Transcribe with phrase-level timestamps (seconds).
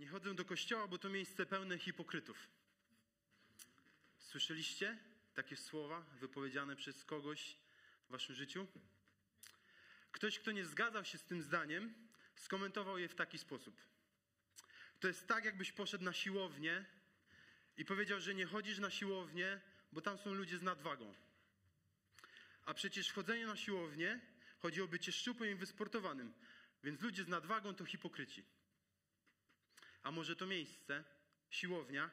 [0.00, 2.48] Nie chodzę do kościoła, bo to miejsce pełne hipokrytów.
[4.18, 4.98] Słyszeliście
[5.34, 7.56] takie słowa wypowiedziane przez kogoś
[8.08, 8.66] w waszym życiu?
[10.12, 11.94] Ktoś, kto nie zgadzał się z tym zdaniem,
[12.36, 13.80] skomentował je w taki sposób.
[15.00, 16.84] To jest tak, jakbyś poszedł na siłownię
[17.76, 19.60] i powiedział, że nie chodzisz na siłownię,
[19.92, 21.14] bo tam są ludzie z nadwagą.
[22.64, 24.20] A przecież chodzenie na siłownię
[24.58, 26.32] chodzi o bycie szczupłym i wysportowanym,
[26.84, 28.59] więc ludzie z nadwagą to hipokryci.
[30.02, 31.04] A może to miejsce,
[31.50, 32.10] siłownia,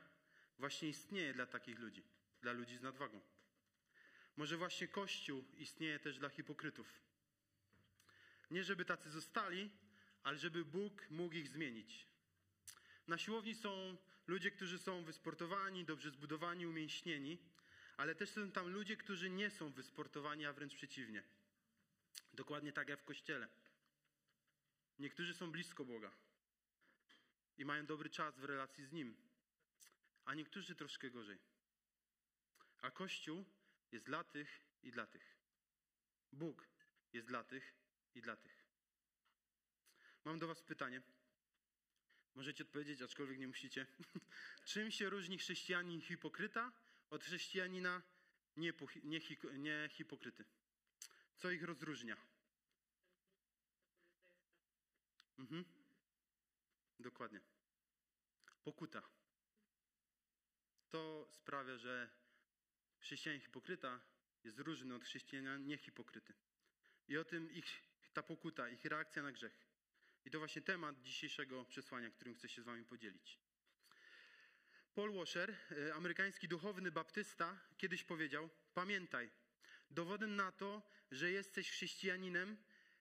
[0.60, 2.04] właśnie istnieje dla takich ludzi,
[2.42, 3.22] dla ludzi z nadwagą.
[4.38, 7.02] Może właśnie Kościół istnieje też dla hipokrytów.
[8.52, 9.70] Nie żeby tacy zostali,
[10.24, 12.08] ale żeby Bóg mógł ich zmienić.
[13.08, 13.98] Na siłowni są
[14.28, 17.38] ludzie, którzy są wysportowani, dobrze zbudowani, umięśnieni,
[17.98, 21.24] ale też są tam ludzie, którzy nie są wysportowani, a wręcz przeciwnie.
[22.34, 23.48] Dokładnie tak jak w kościele.
[25.00, 26.27] Niektórzy są blisko Boga
[27.58, 29.18] i mają dobry czas w relacji z Nim,
[30.26, 31.40] a niektórzy troszkę gorzej.
[32.82, 33.46] A Kościół
[33.92, 35.38] jest dla tych i dla tych.
[36.32, 36.68] Bóg
[37.14, 37.74] jest dla tych
[38.16, 38.66] i dla tych.
[40.26, 41.02] Mam do Was pytanie.
[42.36, 43.88] Możecie odpowiedzieć, aczkolwiek nie musicie.
[44.66, 46.72] Czym się różni chrześcijanin hipokryta
[47.10, 48.02] od chrześcijanina
[48.58, 49.20] nie, nie,
[49.58, 49.90] nie?
[51.38, 52.18] Co ich rozróżnia?
[55.38, 55.77] Mhm.
[57.00, 57.42] Dokładnie.
[58.64, 59.02] Pokuta.
[60.90, 62.10] To sprawia, że
[63.00, 64.00] chrześcijanin hipokryta
[64.44, 66.34] jest różny od chrześcijanina niehipokryty.
[67.08, 67.84] I o tym ich,
[68.14, 69.68] ta pokuta, ich reakcja na grzech.
[70.26, 73.40] I to właśnie temat dzisiejszego przesłania, którym chcę się z wami podzielić.
[74.96, 79.32] Paul Washer, e, amerykański duchowny baptysta, kiedyś powiedział: Pamiętaj,
[79.90, 82.58] dowodem na to, że jesteś chrześcijaninem,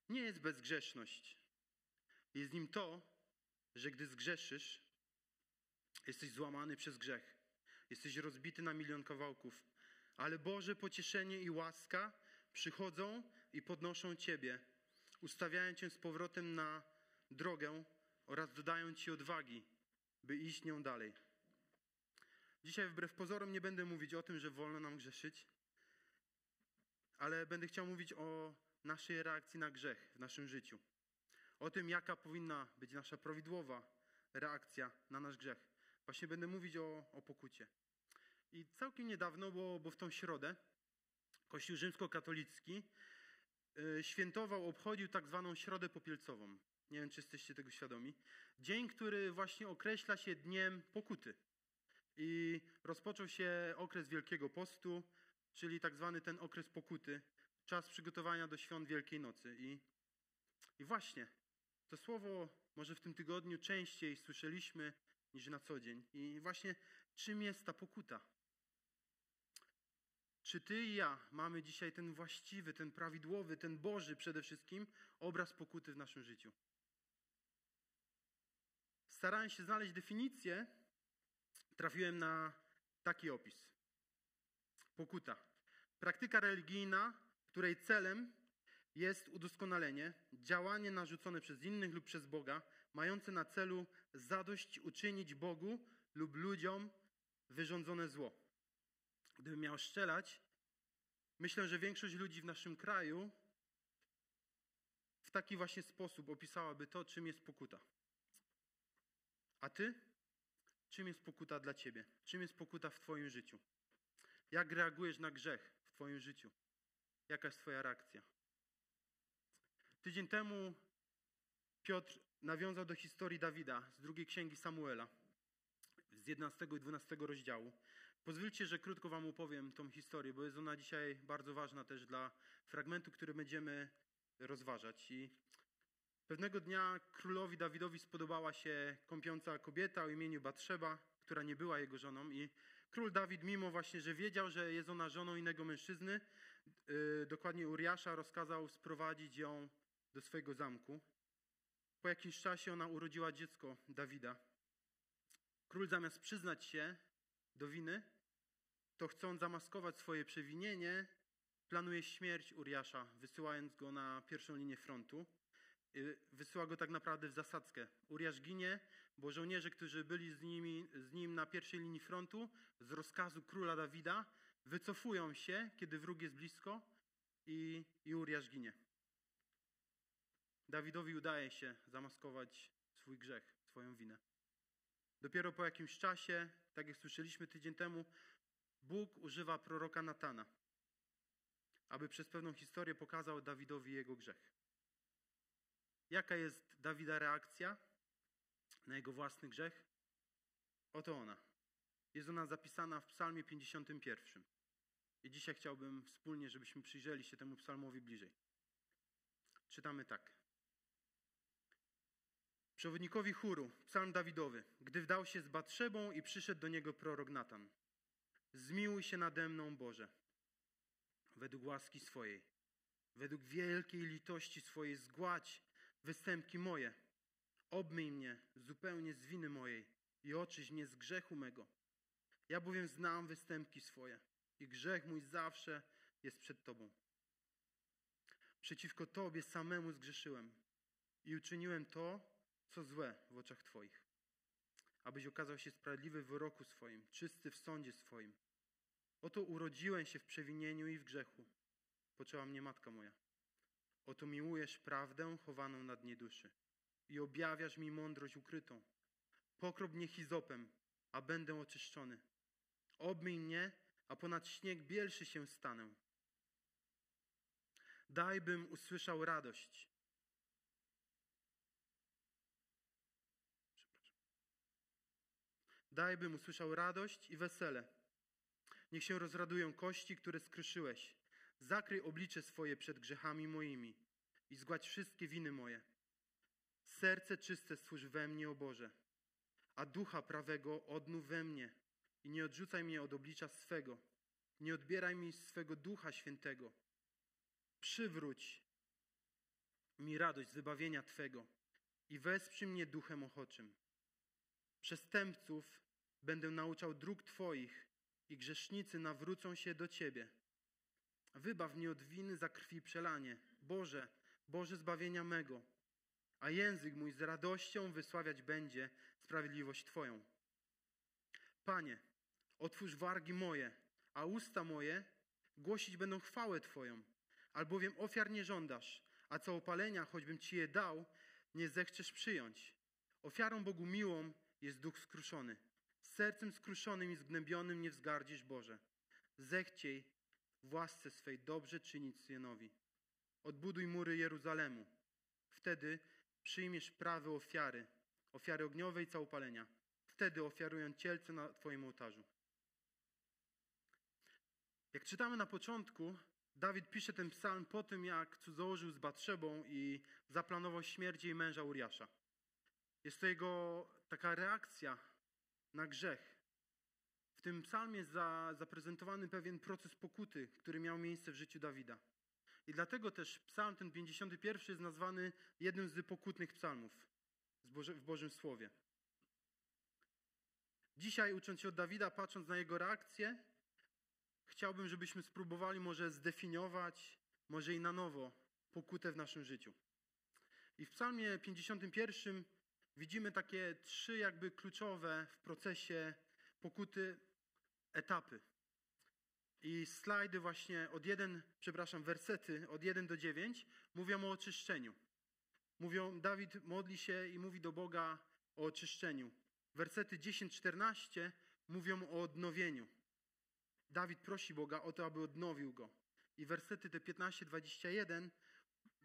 [0.09, 1.37] nie jest bezgrzeszność.
[2.35, 3.16] Jest nim to,
[3.77, 4.81] że gdy zgrzeszysz,
[6.07, 7.37] jesteś złamany przez grzech.
[7.91, 9.65] Jesteś rozbity na milion kawałków.
[10.17, 12.13] Ale Boże pocieszenie i łaska
[12.53, 13.23] przychodzą
[13.53, 14.59] i podnoszą Ciebie,
[15.21, 16.83] ustawiają Cię z powrotem na
[17.31, 17.85] drogę
[18.27, 19.65] oraz dodają Ci odwagi,
[20.23, 21.13] by iść nią dalej.
[22.65, 25.47] Dzisiaj wbrew pozorom nie będę mówić o tym, że wolno nam grzeszyć,
[27.19, 28.55] ale będę chciał mówić o
[28.85, 30.79] naszej reakcji na grzech w naszym życiu.
[31.59, 33.83] O tym, jaka powinna być nasza prawidłowa
[34.33, 35.59] reakcja na nasz grzech.
[36.05, 37.67] Właśnie będę mówić o, o pokucie.
[38.53, 40.57] I całkiem niedawno, bo, bo w tą środę,
[41.49, 42.83] Kościół rzymskokatolicki
[43.77, 46.59] yy, świętował, obchodził tak zwaną Środę Popielcową.
[46.91, 48.15] Nie wiem, czy jesteście tego świadomi.
[48.59, 51.35] Dzień, który właśnie określa się dniem pokuty.
[52.17, 55.03] I rozpoczął się okres Wielkiego Postu,
[55.55, 57.21] czyli tak zwany ten okres pokuty,
[57.67, 59.57] czas przygotowania do świąt Wielkiej Nocy.
[59.59, 59.79] I,
[60.79, 61.27] i właśnie
[61.89, 64.93] to słowo może w tym tygodniu częściej słyszeliśmy
[65.35, 66.07] niż na co dzień.
[66.13, 66.75] I właśnie
[67.17, 68.21] czym jest ta pokuta?
[70.43, 74.87] Czy ty i ja mamy dzisiaj ten właściwy, ten prawidłowy, ten Boży przede wszystkim
[75.21, 76.53] obraz pokuty w naszym życiu?
[79.09, 80.67] Starałem się znaleźć definicję,
[81.77, 82.53] trafiłem na
[83.03, 83.67] taki opis.
[84.97, 85.37] Pokuta.
[86.01, 87.13] Praktyka religijna,
[87.51, 88.33] której celem
[88.97, 92.63] jest udoskonalenie, działanie narzucone przez innych lub przez Boga,
[92.95, 95.79] mające na celu zadość uczynić Bogu
[96.15, 96.91] lub ludziom
[97.51, 98.33] wyrządzone zło.
[99.35, 100.41] Gdybym miał strzelać,
[101.39, 103.31] myślę, że większość ludzi w naszym kraju
[105.25, 107.81] w taki właśnie sposób opisałaby to, czym jest pokuta.
[109.61, 109.95] A ty?
[110.91, 112.05] Czym jest pokuta dla ciebie?
[112.25, 113.59] Czym jest pokuta w twoim życiu?
[114.51, 116.51] Jak reagujesz na grzech w twoim życiu?
[117.29, 118.36] Jaka jest twoja reakcja?
[120.07, 120.75] Tydzień temu
[121.83, 125.09] Piotr nawiązał do historii Dawida z drugiej księgi Samuela,
[126.13, 127.73] z 11 i 12 rozdziału.
[128.25, 132.31] Pozwólcie, że krótko Wam opowiem tą historię, bo jest ona dzisiaj bardzo ważna też dla
[132.69, 133.89] fragmentu, który będziemy
[134.39, 135.11] rozważać.
[135.11, 135.31] I
[136.27, 141.99] pewnego dnia królowi Dawidowi spodobała się kąpiąca kobieta o imieniu Batrzeba, która nie była jego
[141.99, 142.51] żoną i
[142.91, 146.21] król Dawid, mimo właśnie, że wiedział, że jest ona żoną innego mężczyzny,
[146.89, 149.69] yy, dokładnie Uriasza, rozkazał sprowadzić ją
[150.17, 151.01] do swojego zamku.
[152.03, 154.37] Po jakimś czasie ona urodziła dziecko Dawida.
[155.69, 156.97] Król zamiast przyznać się
[157.55, 158.03] do winy,
[158.97, 161.07] to chcąc zamaskować swoje przewinienie,
[161.69, 165.27] planuje śmierć Uriasza, wysyłając go na pierwszą linię frontu.
[165.97, 167.87] Y, wysyła go tak naprawdę w zasadzkę.
[168.09, 168.81] Uriasz ginie,
[169.19, 172.49] bo żołnierze, którzy byli z, nimi, z nim na pierwszej linii frontu,
[172.81, 174.25] z rozkazu króla Dawida,
[174.67, 176.81] wycofują się, kiedy wróg jest blisko
[177.47, 178.86] i, i Uriasz ginie.
[180.69, 184.19] Dawidowi udaje się zamaskować swój grzech, swoją winę.
[185.21, 188.05] Dopiero po jakimś czasie, tak jak słyszeliśmy tydzień temu,
[188.83, 190.47] Bóg używa proroka Natana,
[191.89, 194.53] aby przez pewną historię pokazał Dawidowi jego grzech.
[196.11, 197.77] Jaka jest Dawida reakcja
[198.87, 199.83] na jego własny grzech?
[200.93, 201.37] Oto ona.
[202.15, 204.45] Jest ona zapisana w Psalmie 51.
[205.23, 208.33] I dzisiaj chciałbym wspólnie, żebyśmy przyjrzeli się temu psalmowi bliżej.
[209.71, 210.36] Czytamy tak.
[212.77, 217.69] Przewodnikowi chóru, psalm Dawidowy, gdy wdał się z Batrzebą i przyszedł do niego prorok Natan.
[218.53, 220.09] Zmiłuj się nade mną, Boże,
[221.37, 222.43] według łaski swojej,
[223.17, 225.63] według wielkiej litości swojej zgładź
[226.05, 226.95] występki moje.
[227.71, 229.87] Obmyj mnie zupełnie z winy mojej
[230.25, 231.67] i oczyś mnie z grzechu mego.
[232.49, 234.21] Ja bowiem znam występki swoje
[234.61, 235.83] i grzech mój zawsze
[236.23, 236.91] jest przed Tobą.
[238.61, 240.53] Przeciwko Tobie samemu zgrzeszyłem
[241.25, 242.36] i uczyniłem to,
[242.69, 244.01] co złe w oczach Twoich,
[245.05, 248.33] abyś okazał się sprawiedliwy w wyroku swoim, czysty w sądzie swoim.
[249.23, 251.45] Oto urodziłem się w przewinieniu i w grzechu.
[252.17, 253.13] Poczęła mnie matka moja.
[254.07, 256.51] Oto miłujesz prawdę chowaną na dnie duszy
[257.09, 258.83] i objawiasz mi mądrość ukrytą.
[259.59, 260.69] Pokrop mnie hizopem,
[261.13, 262.19] a będę oczyszczony.
[262.99, 263.73] Obmyj mnie,
[264.09, 265.89] a ponad śnieg bielszy się stanę.
[268.09, 269.89] Daj, bym usłyszał radość.
[275.97, 277.85] Daj, bym usłyszał radość i wesele.
[278.93, 281.17] Niech się rozradują kości, które skruszyłeś.
[281.61, 283.95] Zakryj oblicze swoje przed grzechami moimi
[284.51, 285.81] i zgładź wszystkie winy moje.
[286.85, 288.91] Serce czyste stwórz we mnie, o Boże,
[289.77, 291.75] a ducha prawego odnów we mnie
[292.25, 293.99] i nie odrzucaj mnie od oblicza swego.
[294.61, 296.73] Nie odbieraj mi swego ducha świętego.
[297.81, 298.63] Przywróć
[299.99, 301.47] mi radość z wybawienia Twego
[302.11, 303.75] i wesprzyj mnie duchem ochoczym.
[304.81, 305.86] Przestępców
[306.27, 307.87] będę nauczał dróg Twoich
[308.29, 310.29] i grzesznicy nawrócą się do Ciebie.
[311.35, 313.37] Wybaw mnie od winy za krwi przelanie.
[313.63, 314.09] Boże,
[314.49, 315.63] Boże zbawienia mego.
[316.41, 320.23] A język mój z radością wysławiać będzie sprawiedliwość Twoją.
[321.65, 321.99] Panie,
[322.59, 323.71] otwórz wargi moje,
[324.15, 325.05] a usta moje
[325.59, 327.03] głosić będą chwałę Twoją.
[327.53, 331.05] Albowiem ofiar nie żądasz, a całopalenia, choćbym Ci je dał,
[331.55, 332.75] nie zechcesz przyjąć.
[333.23, 334.33] Ofiarą Bogu miłą
[334.63, 335.57] jest duch skruszony.
[336.17, 338.79] Sercem skruszonym i zgnębionym nie wzgardzisz, Boże.
[339.39, 340.05] Zechciej
[340.63, 342.71] w łasce swej dobrze czynić Synowi.
[343.45, 344.87] Odbuduj mury Jeruzalemu.
[345.51, 345.99] Wtedy
[346.43, 347.87] przyjmiesz prawe ofiary,
[348.33, 349.67] ofiary ogniowe i całopalenia.
[350.07, 352.25] Wtedy ofiarują cielce na Twoim ołtarzu.
[354.93, 356.17] Jak czytamy na początku,
[356.55, 361.63] Dawid pisze ten psalm po tym, jak cudzołożył z Batrzebą i zaplanował śmierć jej męża
[361.63, 362.09] Uriasza.
[363.05, 364.99] Jest to jego taka reakcja
[365.75, 366.37] na grzech.
[367.35, 371.99] W tym psalmie za, zaprezentowany pewien proces pokuty, który miał miejsce w życiu Dawida.
[372.67, 376.93] I dlatego też psalm ten 51 jest nazwany jednym z pokutnych psalmów
[377.65, 378.71] w Bożym Słowie.
[380.99, 383.43] Dzisiaj, ucząc się od Dawida, patrząc na jego reakcję,
[384.47, 387.19] chciałbym, żebyśmy spróbowali może zdefiniować,
[387.49, 388.33] może i na nowo,
[388.73, 389.73] pokutę w naszym życiu.
[390.79, 392.45] I w Psalmie 51
[392.97, 396.15] widzimy takie trzy jakby kluczowe w procesie
[396.61, 397.17] pokuty
[397.93, 398.41] etapy.
[399.63, 404.95] I slajdy właśnie od 1, przepraszam, wersety od 1 do 9 mówią o oczyszczeniu.
[405.79, 408.19] Mówią, Dawid modli się i mówi do Boga
[408.57, 409.31] o oczyszczeniu.
[409.75, 411.31] Wersety 10-14
[411.69, 412.89] mówią o odnowieniu.
[413.91, 415.91] Dawid prosi Boga o to, aby odnowił go.
[416.39, 418.31] I wersety te 15-21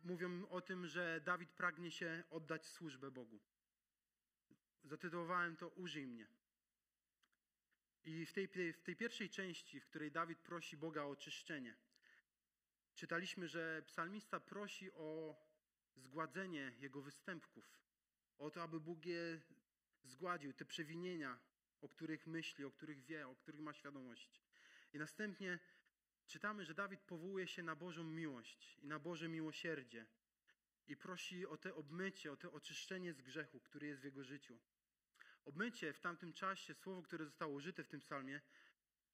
[0.03, 3.39] mówią o tym, że Dawid pragnie się oddać służbę Bogu.
[4.83, 6.27] Zatytułowałem to Użyj mnie.
[8.03, 11.75] I w tej, w tej pierwszej części, w której Dawid prosi Boga o oczyszczenie,
[12.95, 15.35] czytaliśmy, że psalmista prosi o
[15.95, 17.65] zgładzenie jego występków,
[18.37, 19.41] o to, aby Bóg je
[20.03, 21.39] zgładził, te przewinienia,
[21.81, 24.41] o których myśli, o których wie, o których ma świadomość.
[24.93, 25.59] I następnie
[26.27, 30.05] czytamy, że Dawid powołuje się na Bożą miłość i na Boże miłosierdzie
[30.87, 34.59] i prosi o te obmycie, o to oczyszczenie z grzechu, który jest w jego życiu.
[35.45, 38.41] Obmycie w tamtym czasie, słowo, które zostało użyte w tym psalmie,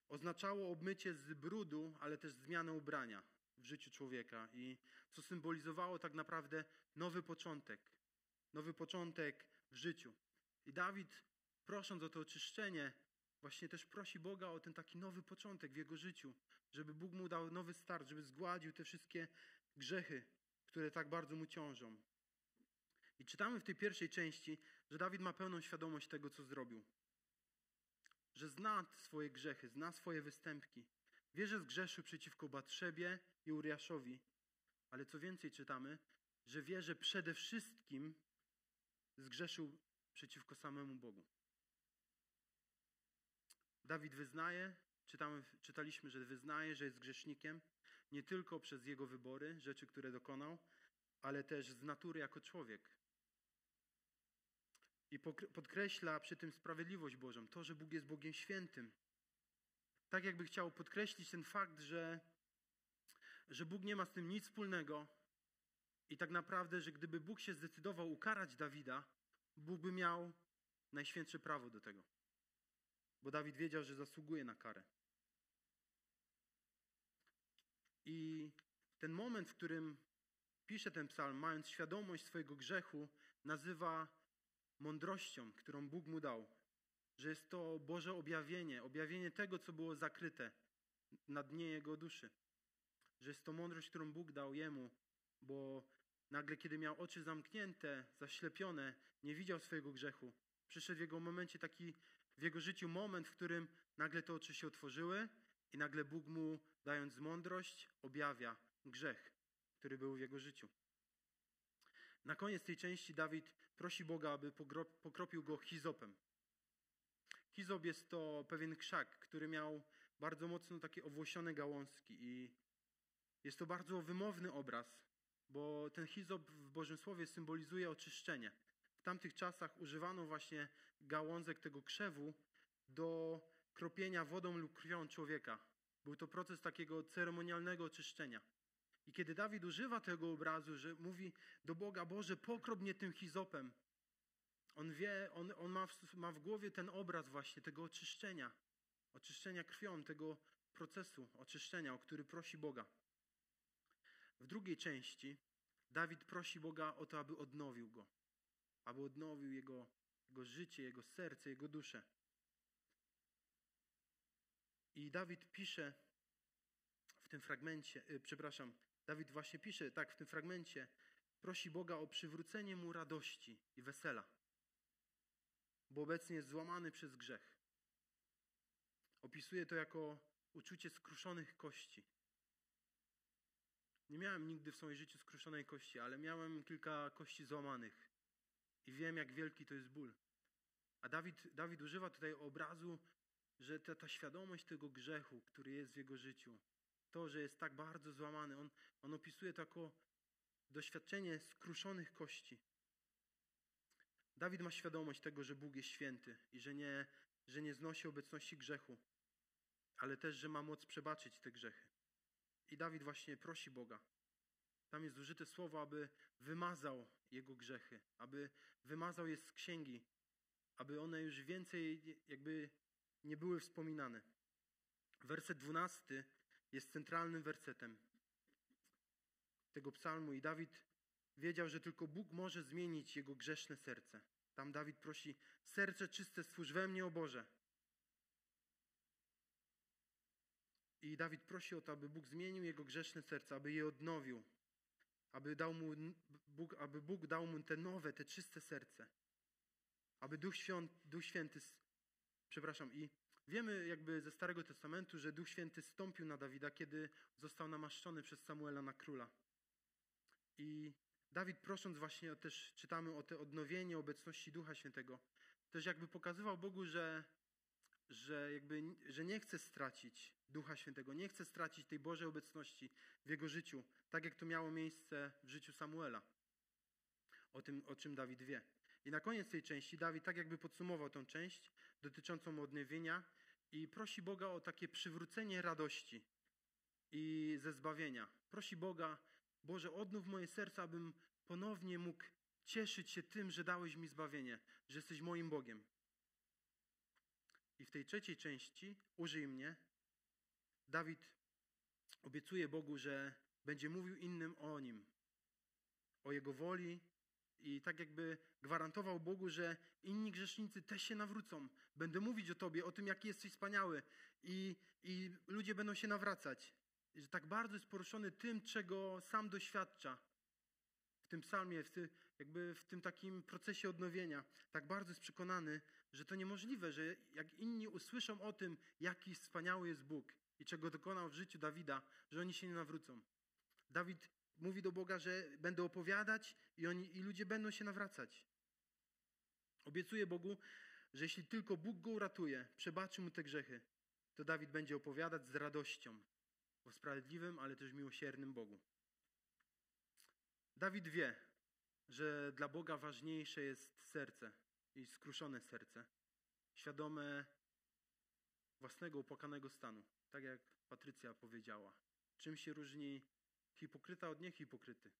[0.09, 3.23] oznaczało obmycie z brudu, ale też zmianę ubrania
[3.57, 4.77] w życiu człowieka i
[5.11, 6.65] co symbolizowało tak naprawdę
[6.95, 7.79] nowy początek.
[8.53, 10.13] Nowy początek w życiu.
[10.65, 11.23] I Dawid,
[11.65, 12.91] prosząc o to oczyszczenie,
[13.41, 16.33] właśnie też prosi Boga o ten taki nowy początek w jego życiu,
[16.71, 19.27] żeby Bóg mu dał nowy start, żeby zgładził te wszystkie
[19.77, 20.25] grzechy,
[20.65, 21.97] które tak bardzo mu ciążą.
[23.19, 24.57] I czytamy w tej pierwszej części,
[24.89, 26.85] że Dawid ma pełną świadomość tego, co zrobił.
[28.33, 30.85] Że zna swoje grzechy, zna swoje występki.
[31.33, 34.19] Wie, że zgrzeszył przeciwko Batrzebie i Uriaszowi.
[34.91, 35.99] Ale co więcej czytamy,
[36.47, 38.15] że wie, że przede wszystkim
[39.17, 39.77] zgrzeszył
[40.13, 41.23] przeciwko samemu Bogu.
[43.83, 44.75] Dawid wyznaje,
[45.07, 47.61] czytamy, czytaliśmy, że wyznaje, że jest grzesznikiem
[48.11, 50.59] nie tylko przez jego wybory, rzeczy, które dokonał,
[51.21, 52.91] ale też z natury jako człowiek.
[55.11, 55.19] I
[55.53, 58.91] podkreśla przy tym sprawiedliwość Bożą, to, że Bóg jest Bogiem świętym.
[60.09, 62.19] Tak jakby chciał podkreślić ten fakt, że,
[63.49, 65.07] że Bóg nie ma z tym nic wspólnego
[66.09, 69.03] i tak naprawdę, że gdyby Bóg się zdecydował ukarać Dawida,
[69.57, 70.33] Bóg by miał
[70.91, 72.03] najświętsze prawo do tego.
[73.21, 74.83] Bo Dawid wiedział, że zasługuje na karę.
[78.05, 78.51] I
[78.99, 79.97] ten moment, w którym
[80.65, 83.09] pisze ten psalm, mając świadomość swojego grzechu,
[83.45, 84.07] nazywa
[84.79, 86.47] mądrością, którą Bóg mu dał.
[87.17, 90.51] Że jest to Boże objawienie, objawienie tego, co było zakryte
[91.27, 92.29] na dnie jego duszy.
[93.21, 94.91] Że jest to mądrość, którą Bóg dał jemu,
[95.41, 95.83] bo
[96.31, 98.93] nagle, kiedy miał oczy zamknięte, zaślepione,
[99.23, 100.33] nie widział swojego grzechu.
[100.67, 101.93] Przyszedł w jego momencie taki,
[102.37, 103.67] w jego życiu moment, w którym
[103.97, 105.29] nagle te oczy się otworzyły
[105.73, 108.55] i nagle Bóg mu, dając mądrość, objawia
[108.85, 109.31] grzech,
[109.73, 110.69] który był w jego życiu.
[112.25, 114.51] Na koniec tej części Dawid prosi Boga, aby
[115.01, 116.15] pokropił go hizopem.
[117.51, 119.81] Hizop jest to pewien krzak, który miał
[120.19, 122.53] bardzo mocno takie owłosione gałązki i
[123.43, 124.99] jest to bardzo wymowny obraz,
[125.49, 128.51] bo ten hizop w Bożym Słowie symbolizuje oczyszczenie.
[128.97, 130.67] W tamtych czasach używano właśnie
[131.01, 132.33] gałązek tego krzewu
[132.87, 133.39] do
[133.73, 135.59] kropienia wodą lub krwią człowieka.
[136.05, 138.41] Był to proces takiego ceremonialnego oczyszczenia.
[139.07, 141.33] I kiedy Dawid używa tego obrazu, że mówi
[141.65, 143.71] do Boga, Boże, pokrop mnie tym hizopem,
[144.75, 148.51] on wie, on, on ma, w, ma w głowie ten obraz właśnie tego oczyszczenia,
[149.13, 150.37] oczyszczenia krwią, tego
[150.73, 152.85] procesu oczyszczenia, o który prosi Boga.
[154.39, 155.37] W drugiej części
[155.91, 158.07] Dawid prosi Boga o to, aby odnowił go,
[158.85, 159.87] aby odnowił jego,
[160.29, 162.01] jego życie, jego serce, jego duszę.
[164.95, 165.93] I Dawid pisze
[167.19, 168.73] w tym fragmencie, yy, przepraszam,
[169.07, 170.87] Dawid właśnie pisze tak w tym fragmencie,
[171.41, 174.27] prosi Boga o przywrócenie mu radości i wesela,
[175.89, 177.53] bo obecnie jest złamany przez grzech.
[179.21, 180.19] Opisuje to jako
[180.53, 182.03] uczucie skruszonych kości.
[184.09, 188.11] Nie miałem nigdy w swoim życiu skruszonej kości, ale miałem kilka kości złamanych
[188.85, 190.13] i wiem, jak wielki to jest ból.
[191.01, 192.99] A Dawid, Dawid używa tutaj obrazu,
[193.59, 196.59] że ta, ta świadomość tego grzechu, który jest w jego życiu,
[197.11, 198.57] to, że jest tak bardzo złamany.
[198.57, 198.69] On,
[199.01, 199.91] on opisuje to jako
[200.69, 202.57] doświadczenie skruszonych kości.
[204.37, 207.05] Dawid ma świadomość tego, że Bóg jest święty i że nie,
[207.47, 208.97] że nie znosi obecności grzechu,
[209.97, 211.87] ale też, że ma moc przebaczyć te grzechy.
[212.69, 213.99] I Dawid właśnie prosi Boga.
[214.89, 216.09] Tam jest użyte słowo, aby
[216.39, 218.49] wymazał jego grzechy, aby
[218.83, 220.05] wymazał je z księgi,
[220.75, 222.69] aby one już więcej jakby
[223.23, 224.21] nie były wspominane.
[225.23, 226.23] Werset dwunasty
[226.71, 227.97] jest centralnym wersetem
[229.77, 230.81] tego psalmu i Dawid
[231.37, 234.21] wiedział, że tylko Bóg może zmienić jego grzeszne serce.
[234.55, 237.45] Tam Dawid prosi: Serce czyste stwórz we mnie, o Boże.
[241.01, 244.43] I Dawid prosi o to, aby Bóg zmienił jego grzeszne serce, aby je odnowił,
[245.31, 245.95] aby, dał mu,
[246.47, 249.07] Bóg, aby Bóg dał mu te nowe, te czyste serce.
[250.19, 251.59] Aby Duch, Świąt, Duch Święty,
[252.49, 253.09] przepraszam, i
[253.47, 258.43] Wiemy jakby ze Starego Testamentu, że Duch Święty stąpił na Dawida, kiedy został namaszczony przez
[258.43, 259.29] Samuela na króla.
[260.57, 260.93] I
[261.31, 265.19] Dawid prosząc właśnie, też czytamy o te odnowienie obecności Ducha Świętego,
[265.71, 267.23] też jakby pokazywał Bogu, że,
[268.09, 272.89] że, jakby, że nie chce stracić Ducha Świętego, nie chce stracić tej Bożej obecności
[273.25, 276.21] w jego życiu, tak jak to miało miejsce w życiu Samuela.
[277.53, 278.61] O tym, o czym Dawid wie.
[279.07, 281.71] I na koniec tej części Dawid tak jakby podsumował tą część
[282.01, 283.23] dotyczącą odnowienia
[283.71, 286.23] i prosi Boga o takie przywrócenie radości
[287.11, 288.27] i ze zbawienia.
[288.51, 289.17] Prosi Boga,
[289.63, 291.13] Boże, odnów moje serce, abym
[291.45, 292.23] ponownie mógł
[292.65, 295.83] cieszyć się tym, że dałeś mi zbawienie, że jesteś moim Bogiem.
[297.79, 299.75] I w tej trzeciej części użyj mnie.
[300.87, 301.29] Dawid
[302.21, 303.33] obiecuje Bogu, że
[303.65, 305.05] będzie mówił innym o nim,
[306.23, 306.99] o jego woli
[307.61, 311.69] i tak jakby gwarantował Bogu, że inni grzesznicy też się nawrócą.
[311.95, 314.03] Będę mówić o Tobie, o tym, jaki jesteś wspaniały
[314.43, 316.73] i, i ludzie będą się nawracać.
[317.15, 320.17] I że tak bardzo jest poruszony tym, czego sam doświadcza.
[321.21, 322.09] W tym psalmie, w, ty,
[322.39, 325.81] jakby w tym takim procesie odnowienia, tak bardzo jest przekonany,
[326.13, 330.91] że to niemożliwe, że jak inni usłyszą o tym, jaki wspaniały jest Bóg i czego
[330.91, 333.21] dokonał w życiu Dawida, że oni się nie nawrócą.
[333.89, 338.45] Dawid mówi do Boga, że będę opowiadać i, oni, i ludzie będą się nawracać.
[339.85, 340.57] Obiecuje Bogu,
[341.13, 343.81] że jeśli tylko Bóg go uratuje, przebaczy mu te grzechy,
[344.35, 346.19] to Dawid będzie opowiadać z radością
[346.85, 348.79] o sprawiedliwym, ale też miłosiernym Bogu.
[350.75, 351.35] Dawid wie,
[352.09, 354.51] że dla Boga ważniejsze jest serce
[354.95, 356.05] i skruszone serce,
[356.73, 357.45] świadome
[358.79, 360.59] własnego opłakanego stanu, tak jak
[360.89, 361.93] Patrycja powiedziała.
[362.37, 363.21] Czym się różni
[363.77, 365.11] hipokryta od niehipokryty?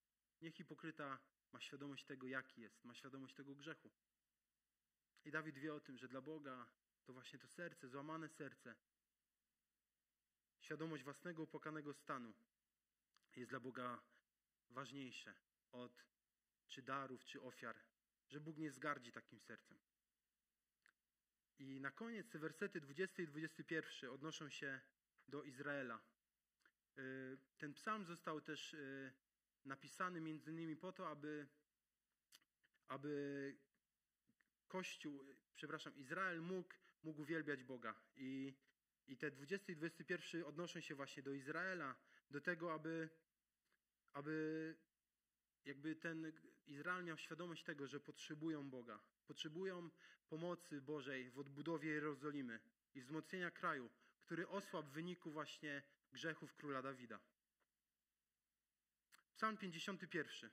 [0.42, 1.20] Niehipokryta
[1.52, 3.92] ma świadomość tego, jaki jest, ma świadomość tego grzechu.
[5.26, 6.68] I Dawid wie o tym, że dla Boga
[7.06, 8.76] to właśnie to serce, złamane serce,
[10.60, 12.34] świadomość własnego opłakanego stanu
[13.36, 14.02] jest dla Boga
[14.70, 15.36] ważniejsze
[15.72, 16.06] od
[16.68, 17.76] czy darów, czy ofiar,
[18.30, 19.78] że Bóg nie zgardzi takim sercem.
[21.60, 24.82] I na koniec te wersety 20 i 21 odnoszą się
[25.28, 26.02] do Izraela.
[27.00, 29.14] Y, ten psalm został też y,
[29.66, 31.48] napisany między innymi po to, aby,
[32.88, 33.56] aby
[34.68, 35.26] Kościół,
[35.56, 36.74] przepraszam, Izrael mógł,
[37.04, 37.96] mógł uwielbiać Boga.
[38.16, 38.54] I,
[39.08, 41.96] I te 20 i 21 odnoszą się właśnie do Izraela,
[42.32, 43.10] do tego, aby,
[44.14, 44.76] aby
[45.66, 46.32] jakby ten
[46.68, 49.00] Izrael miał świadomość tego, że potrzebują Boga.
[49.28, 49.90] Potrzebują
[50.30, 52.60] pomocy Bożej w odbudowie Jerozolimy
[52.96, 53.90] i wzmocnienia kraju,
[54.22, 57.20] który osłabł w wyniku właśnie grzechów króla Dawida.
[59.34, 60.52] Psalm 51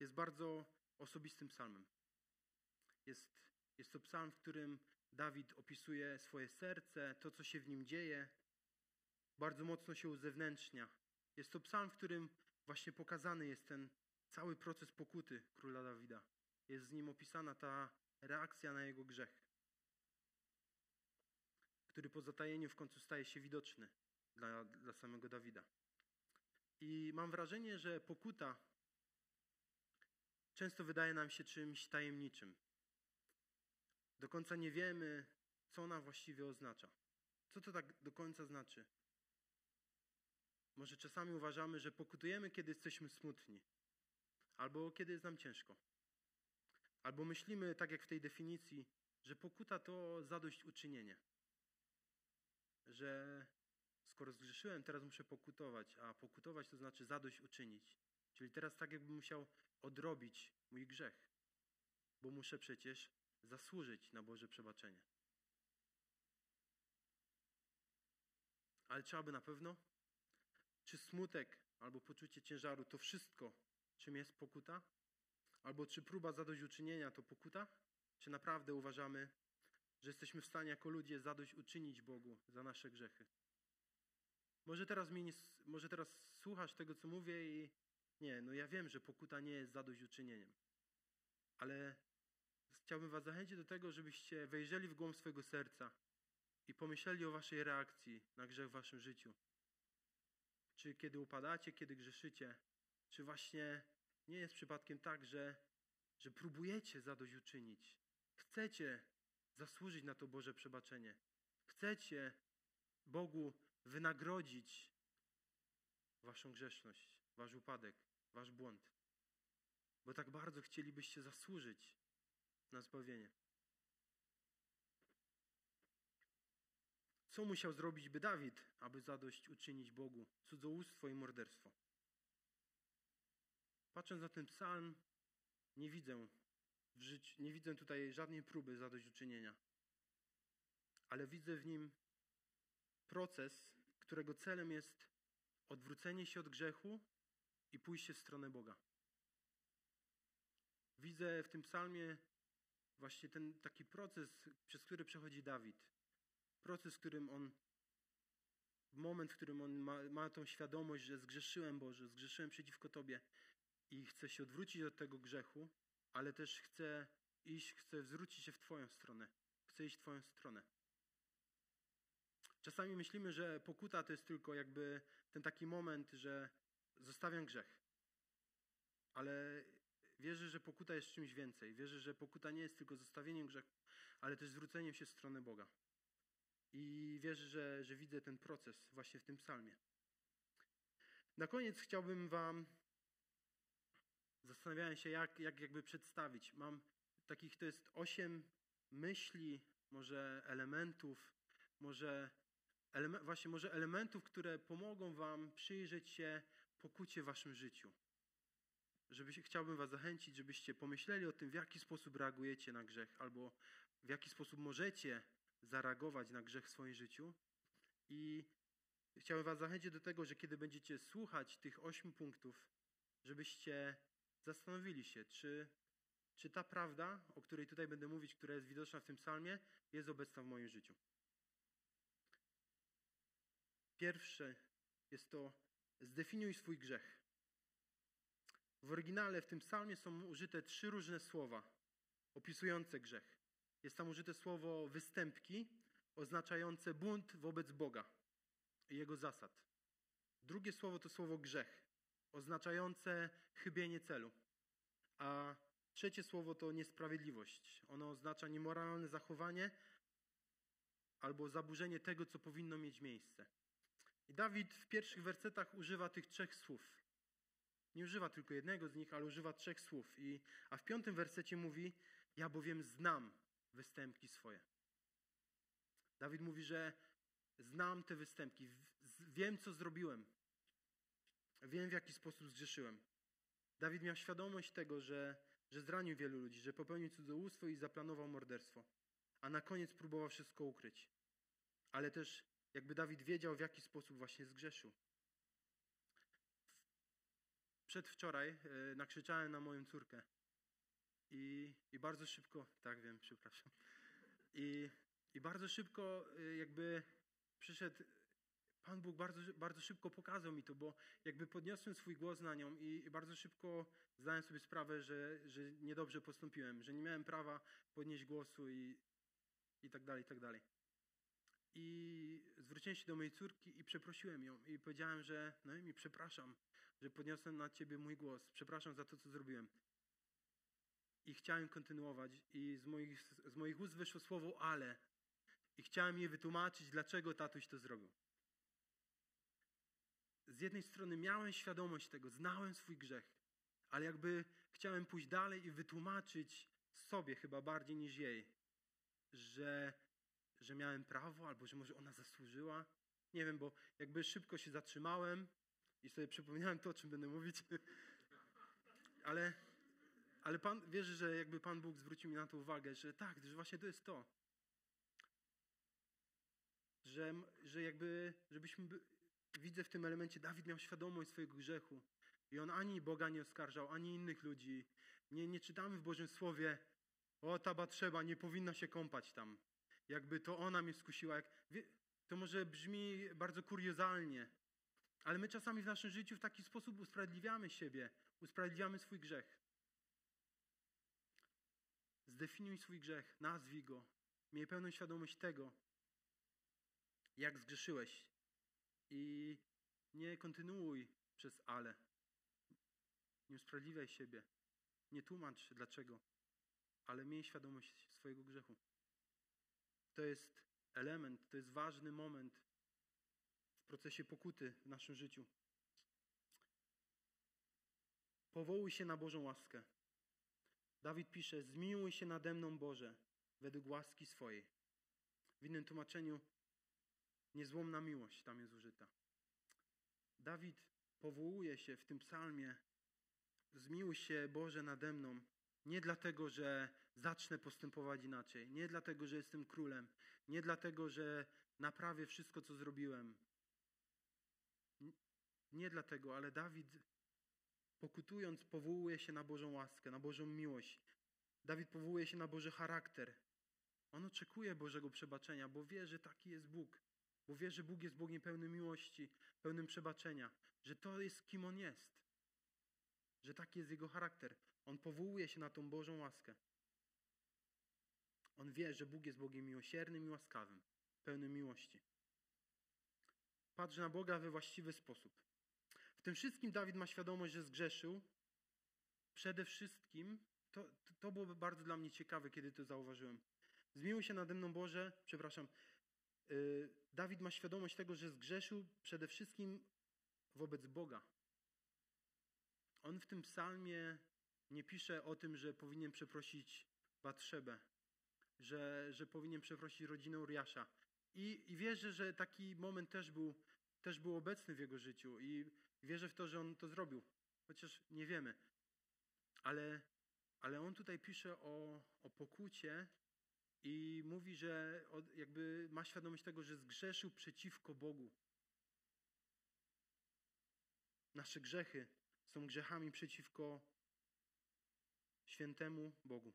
[0.00, 0.64] jest bardzo
[0.98, 1.86] osobistym psalmem.
[3.06, 3.26] Jest,
[3.78, 4.78] jest to psalm, w którym
[5.12, 8.28] Dawid opisuje swoje serce, to, co się w nim dzieje.
[9.38, 10.88] Bardzo mocno się uzewnętrznia.
[11.36, 12.30] Jest to psalm, w którym
[12.66, 13.90] właśnie pokazany jest ten
[14.28, 16.22] cały proces pokuty króla Dawida.
[16.68, 19.42] Jest z nim opisana ta reakcja na jego grzech,
[21.86, 23.88] który po zatajeniu w końcu staje się widoczny
[24.36, 25.64] dla, dla samego Dawida.
[26.80, 28.56] I mam wrażenie, że pokuta
[30.54, 32.54] często wydaje nam się czymś tajemniczym.
[34.18, 35.26] Do końca nie wiemy,
[35.70, 36.88] co ona właściwie oznacza.
[37.50, 38.86] Co to tak do końca znaczy?
[40.76, 43.60] Może czasami uważamy, że pokutujemy, kiedy jesteśmy smutni,
[44.56, 45.76] albo kiedy jest nam ciężko.
[47.02, 48.86] Albo myślimy, tak jak w tej definicji,
[49.22, 51.18] że pokuta to zadośćuczynienie.
[52.88, 53.46] Że
[54.20, 57.98] skoro zgrzeszyłem, teraz muszę pokutować, a pokutować to znaczy zadośćuczynić.
[58.34, 59.46] Czyli teraz tak jakbym musiał
[59.82, 61.14] odrobić mój grzech,
[62.22, 63.10] bo muszę przecież
[63.42, 65.02] zasłużyć na Boże przebaczenie.
[68.88, 69.76] Ale trzeba by na pewno?
[70.84, 73.52] Czy smutek albo poczucie ciężaru to wszystko,
[73.98, 74.82] czym jest pokuta?
[75.62, 77.66] Albo czy próba zadośćuczynienia to pokuta?
[78.18, 79.28] Czy naprawdę uważamy,
[80.00, 83.39] że jesteśmy w stanie jako ludzie zadośćuczynić Bogu za nasze grzechy?
[84.66, 85.32] Może teraz, mnie nie,
[85.66, 86.08] może teraz
[86.42, 87.70] słuchasz tego, co mówię i
[88.20, 90.50] nie, no ja wiem, że pokuta nie jest zadośćuczynieniem.
[91.58, 91.96] Ale
[92.82, 95.90] chciałbym was zachęcić do tego, żebyście wejrzeli w głąb swojego serca
[96.68, 99.34] i pomyśleli o waszej reakcji na grzech w waszym życiu.
[100.76, 102.56] Czy kiedy upadacie, kiedy grzeszycie,
[103.10, 103.82] czy właśnie
[104.28, 105.56] nie jest przypadkiem tak, że,
[106.18, 107.96] że próbujecie zadośćuczynić,
[108.34, 109.00] chcecie
[109.56, 111.14] zasłużyć na to Boże przebaczenie,
[111.66, 112.32] chcecie
[113.06, 114.90] Bogu wynagrodzić
[116.22, 117.96] waszą grzeszność, wasz upadek,
[118.32, 118.90] wasz błąd,
[120.04, 121.96] bo tak bardzo chcielibyście zasłużyć
[122.72, 123.30] na zbawienie.
[127.30, 131.72] Co musiał zrobić by Dawid, aby zadość uczynić Bogu cudzołóstwo i morderstwo?
[133.92, 134.94] Patrząc na ten psalm,
[135.76, 136.26] nie widzę
[136.96, 139.54] w życiu, nie widzę tutaj żadnej próby zadośćuczynienia.
[141.08, 141.90] Ale widzę w nim
[143.10, 143.64] proces,
[143.98, 145.08] którego celem jest
[145.68, 147.00] odwrócenie się od grzechu
[147.72, 148.76] i pójście w stronę Boga.
[150.98, 152.16] Widzę w tym psalmie
[152.98, 155.76] właśnie ten taki proces, przez który przechodzi Dawid.
[156.62, 157.50] Proces, w którym on,
[158.92, 163.20] moment, w którym on ma, ma tą świadomość, że zgrzeszyłem Boże, zgrzeszyłem przeciwko Tobie
[163.90, 165.68] i chce się odwrócić od tego grzechu,
[166.12, 167.06] ale też chce
[167.44, 169.28] iść, chce zwrócić się w Twoją stronę.
[169.64, 170.62] Chce iść w Twoją stronę.
[172.62, 175.00] Czasami myślimy, że pokuta to jest tylko jakby
[175.32, 176.48] ten taki moment, że
[176.98, 177.80] zostawiam grzech.
[179.14, 179.64] Ale
[180.18, 181.74] wierzę, że pokuta jest czymś więcej.
[181.74, 183.74] Wierzę, że pokuta nie jest tylko zostawieniem grzechu,
[184.20, 185.66] ale też zwróceniem się w stronę Boga.
[186.72, 189.76] I wierzę, że, że widzę ten proces właśnie w tym psalmie.
[191.36, 192.66] Na koniec chciałbym Wam
[194.44, 196.52] zastanawiałem się, jak, jak jakby przedstawić.
[196.52, 196.80] Mam
[197.26, 198.44] takich, to jest osiem
[198.90, 201.32] myśli, może elementów,
[201.80, 202.30] może
[203.22, 206.42] właśnie może elementów, które pomogą wam przyjrzeć się
[206.80, 207.90] pokucie w waszym życiu.
[209.10, 213.52] Żeby, chciałbym was zachęcić, żebyście pomyśleli o tym, w jaki sposób reagujecie na grzech, albo
[214.04, 215.22] w jaki sposób możecie
[215.62, 217.34] zareagować na grzech w swoim życiu.
[218.08, 218.44] I
[219.16, 222.64] chciałbym was zachęcić do tego, że kiedy będziecie słuchać tych ośmiu punktów,
[223.24, 223.96] żebyście
[224.44, 225.68] zastanowili się, czy,
[226.36, 229.58] czy ta prawda, o której tutaj będę mówić, która jest widoczna w tym psalmie,
[229.92, 230.94] jest obecna w moim życiu.
[234.00, 234.54] Pierwsze
[235.10, 235.52] jest to
[236.00, 237.20] zdefiniuj swój grzech.
[238.82, 241.62] W oryginale w tym psalmie są użyte trzy różne słowa
[242.34, 243.38] opisujące grzech.
[243.82, 245.68] Jest tam użyte słowo występki,
[246.16, 248.04] oznaczające bunt wobec Boga
[248.90, 249.52] i jego zasad.
[250.42, 251.84] Drugie słowo to słowo grzech,
[252.32, 254.32] oznaczające chybienie celu.
[255.18, 255.56] A
[255.94, 257.82] trzecie słowo to niesprawiedliwość.
[257.88, 259.70] Ono oznacza niemoralne zachowanie
[261.20, 263.59] albo zaburzenie tego, co powinno mieć miejsce.
[264.30, 266.90] I Dawid w pierwszych wersetach używa tych trzech słów.
[267.94, 270.18] Nie używa tylko jednego z nich, ale używa trzech słów.
[270.18, 270.40] I,
[270.70, 271.92] a w piątym wersecie mówi:
[272.36, 273.32] Ja bowiem znam
[273.74, 274.60] występki swoje.
[276.18, 276.92] Dawid mówi, że
[277.58, 278.70] znam te występki,
[279.20, 280.26] wiem, co zrobiłem,
[281.62, 283.00] wiem, w jaki sposób zgrzeszyłem.
[283.80, 285.36] Dawid miał świadomość tego, że,
[285.70, 288.84] że zranił wielu ludzi, że popełnił cudzołóstwo i zaplanował morderstwo,
[289.40, 291.08] a na koniec próbował wszystko ukryć.
[291.92, 294.92] Ale też jakby Dawid wiedział, w jaki sposób właśnie zgrzeszył.
[297.86, 300.22] Przedwczoraj e, nakrzyczałem na moją córkę
[301.30, 303.70] i, i bardzo szybko, tak wiem, przepraszam,
[304.54, 304.90] i,
[305.34, 307.02] i bardzo szybko e, jakby
[307.58, 308.04] przyszedł
[308.82, 312.76] Pan Bóg bardzo, bardzo szybko pokazał mi to, bo jakby podniosłem swój głos na nią
[312.76, 313.86] i, i bardzo szybko
[314.18, 317.60] zdałem sobie sprawę, że, że niedobrze postąpiłem, że nie miałem prawa
[317.94, 318.98] podnieść głosu i,
[319.82, 320.60] i tak dalej, i tak dalej.
[321.74, 325.94] I zwróciłem się do mojej córki i przeprosiłem ją i powiedziałem, że no i mi
[325.94, 326.54] przepraszam,
[327.00, 328.48] że podniosłem na ciebie mój głos.
[328.54, 329.68] Przepraszam za to, co zrobiłem.
[331.26, 334.96] I chciałem kontynuować i z moich, z moich ust wyszło słowo ale.
[335.78, 338.08] I chciałem jej wytłumaczyć, dlaczego tatuś to zrobił.
[340.46, 343.32] Z jednej strony miałem świadomość tego, znałem swój grzech,
[343.90, 348.46] ale jakby chciałem pójść dalej i wytłumaczyć sobie chyba bardziej niż jej,
[349.32, 349.92] że
[350.60, 352.84] że miałem prawo, albo że może ona zasłużyła.
[353.34, 355.48] Nie wiem, bo jakby szybko się zatrzymałem
[356.02, 357.64] i sobie przypomniałem to, o czym będę mówić.
[359.30, 359.52] ale,
[360.42, 363.54] ale Pan, wierzę, że jakby Pan Bóg zwrócił mi na to uwagę, że tak, że
[363.54, 364.24] właśnie to jest to.
[367.04, 368.88] Że, że jakby, żebyśmy,
[369.60, 372.00] widzę w tym elemencie, Dawid miał świadomość swojego grzechu.
[372.50, 374.84] I on ani Boga nie oskarżał, ani innych ludzi.
[375.32, 376.78] Nie, nie czytamy w Bożym Słowie,
[377.40, 379.58] o ta Batrzeba nie powinna się kąpać tam
[380.10, 381.36] jakby to ona mnie skusiła.
[381.36, 381.46] Jak,
[382.28, 384.50] to może brzmi bardzo kuriozalnie,
[385.24, 389.58] ale my czasami w naszym życiu w taki sposób usprawiedliwiamy siebie, usprawiedliwiamy swój grzech.
[392.26, 394.04] Zdefiniuj swój grzech, nazwij go.
[394.52, 395.72] Miej pełną świadomość tego,
[397.36, 398.26] jak zgrzeszyłeś.
[399.10, 399.56] I
[400.14, 401.94] nie kontynuuj przez ale.
[403.48, 404.42] Nie usprawiedliwiaj siebie.
[405.12, 406.20] Nie tłumacz dlaczego,
[407.06, 408.76] ale miej świadomość swojego grzechu.
[410.14, 410.62] To jest
[410.94, 412.60] element, to jest ważny moment
[413.78, 415.44] w procesie pokuty w naszym życiu.
[418.52, 419.82] Powołuj się na Bożą łaskę.
[421.02, 423.14] Dawid pisze: Zmiłuj się nade mną, Boże,
[423.60, 424.64] według łaski swojej.
[425.60, 426.40] W innym tłumaczeniu
[427.54, 429.06] niezłomna miłość tam jest użyta.
[430.38, 430.76] Dawid
[431.20, 432.74] powołuje się w tym psalmie:
[433.74, 435.40] Zmiłuj się, Boże, nade mną,
[435.86, 438.68] nie dlatego, że zacznę postępować inaczej.
[438.68, 440.08] Nie dlatego, że jestem królem.
[440.48, 441.46] Nie dlatego, że
[441.78, 443.34] naprawię wszystko, co zrobiłem.
[445.72, 446.86] Nie dlatego, ale Dawid,
[448.00, 451.00] pokutując, powołuje się na Bożą łaskę, na Bożą miłość.
[451.64, 453.34] Dawid powołuje się na Boży charakter.
[454.12, 457.00] On oczekuje Bożego przebaczenia, bo wie, że taki jest Bóg.
[457.46, 459.30] Bo wie, że Bóg jest Bogiem pełnym miłości,
[459.62, 460.50] pełnym przebaczenia.
[460.82, 462.10] Że to jest kim On jest.
[463.42, 464.56] Że taki jest Jego charakter.
[464.86, 466.54] On powołuje się na tą Bożą łaskę.
[468.60, 470.80] On wie, że Bóg jest Bogiem miłosiernym i łaskawym,
[471.24, 472.00] pełnym miłości.
[473.76, 475.32] Patrz na Boga we właściwy sposób.
[476.16, 478.22] W tym wszystkim Dawid ma świadomość, że zgrzeszył.
[479.34, 480.38] Przede wszystkim,
[480.70, 483.40] to, to było bardzo dla mnie ciekawe, kiedy to zauważyłem.
[483.94, 485.68] Zmiłuj się nade mną Boże, przepraszam.
[486.48, 489.84] Yy, Dawid ma świadomość tego, że zgrzeszył przede wszystkim
[490.54, 491.22] wobec Boga.
[493.02, 494.18] On w tym psalmie
[494.70, 496.88] nie pisze o tym, że powinien przeprosić
[497.22, 497.78] Batrzebę,
[498.60, 500.86] że, że powinien przeprosić rodzinę Uriasza.
[501.34, 503.54] I, I wierzę, że taki moment też był,
[504.02, 505.70] też był obecny w jego życiu i
[506.02, 507.22] wierzę w to, że on to zrobił,
[507.66, 508.54] chociaż nie wiemy.
[509.62, 510.00] Ale,
[510.60, 513.06] ale on tutaj pisze o, o pokucie
[513.82, 518.30] i mówi, że od, jakby ma świadomość tego, że zgrzeszył przeciwko Bogu.
[521.34, 522.06] Nasze grzechy
[522.46, 523.80] są grzechami przeciwko
[525.44, 526.54] świętemu Bogu.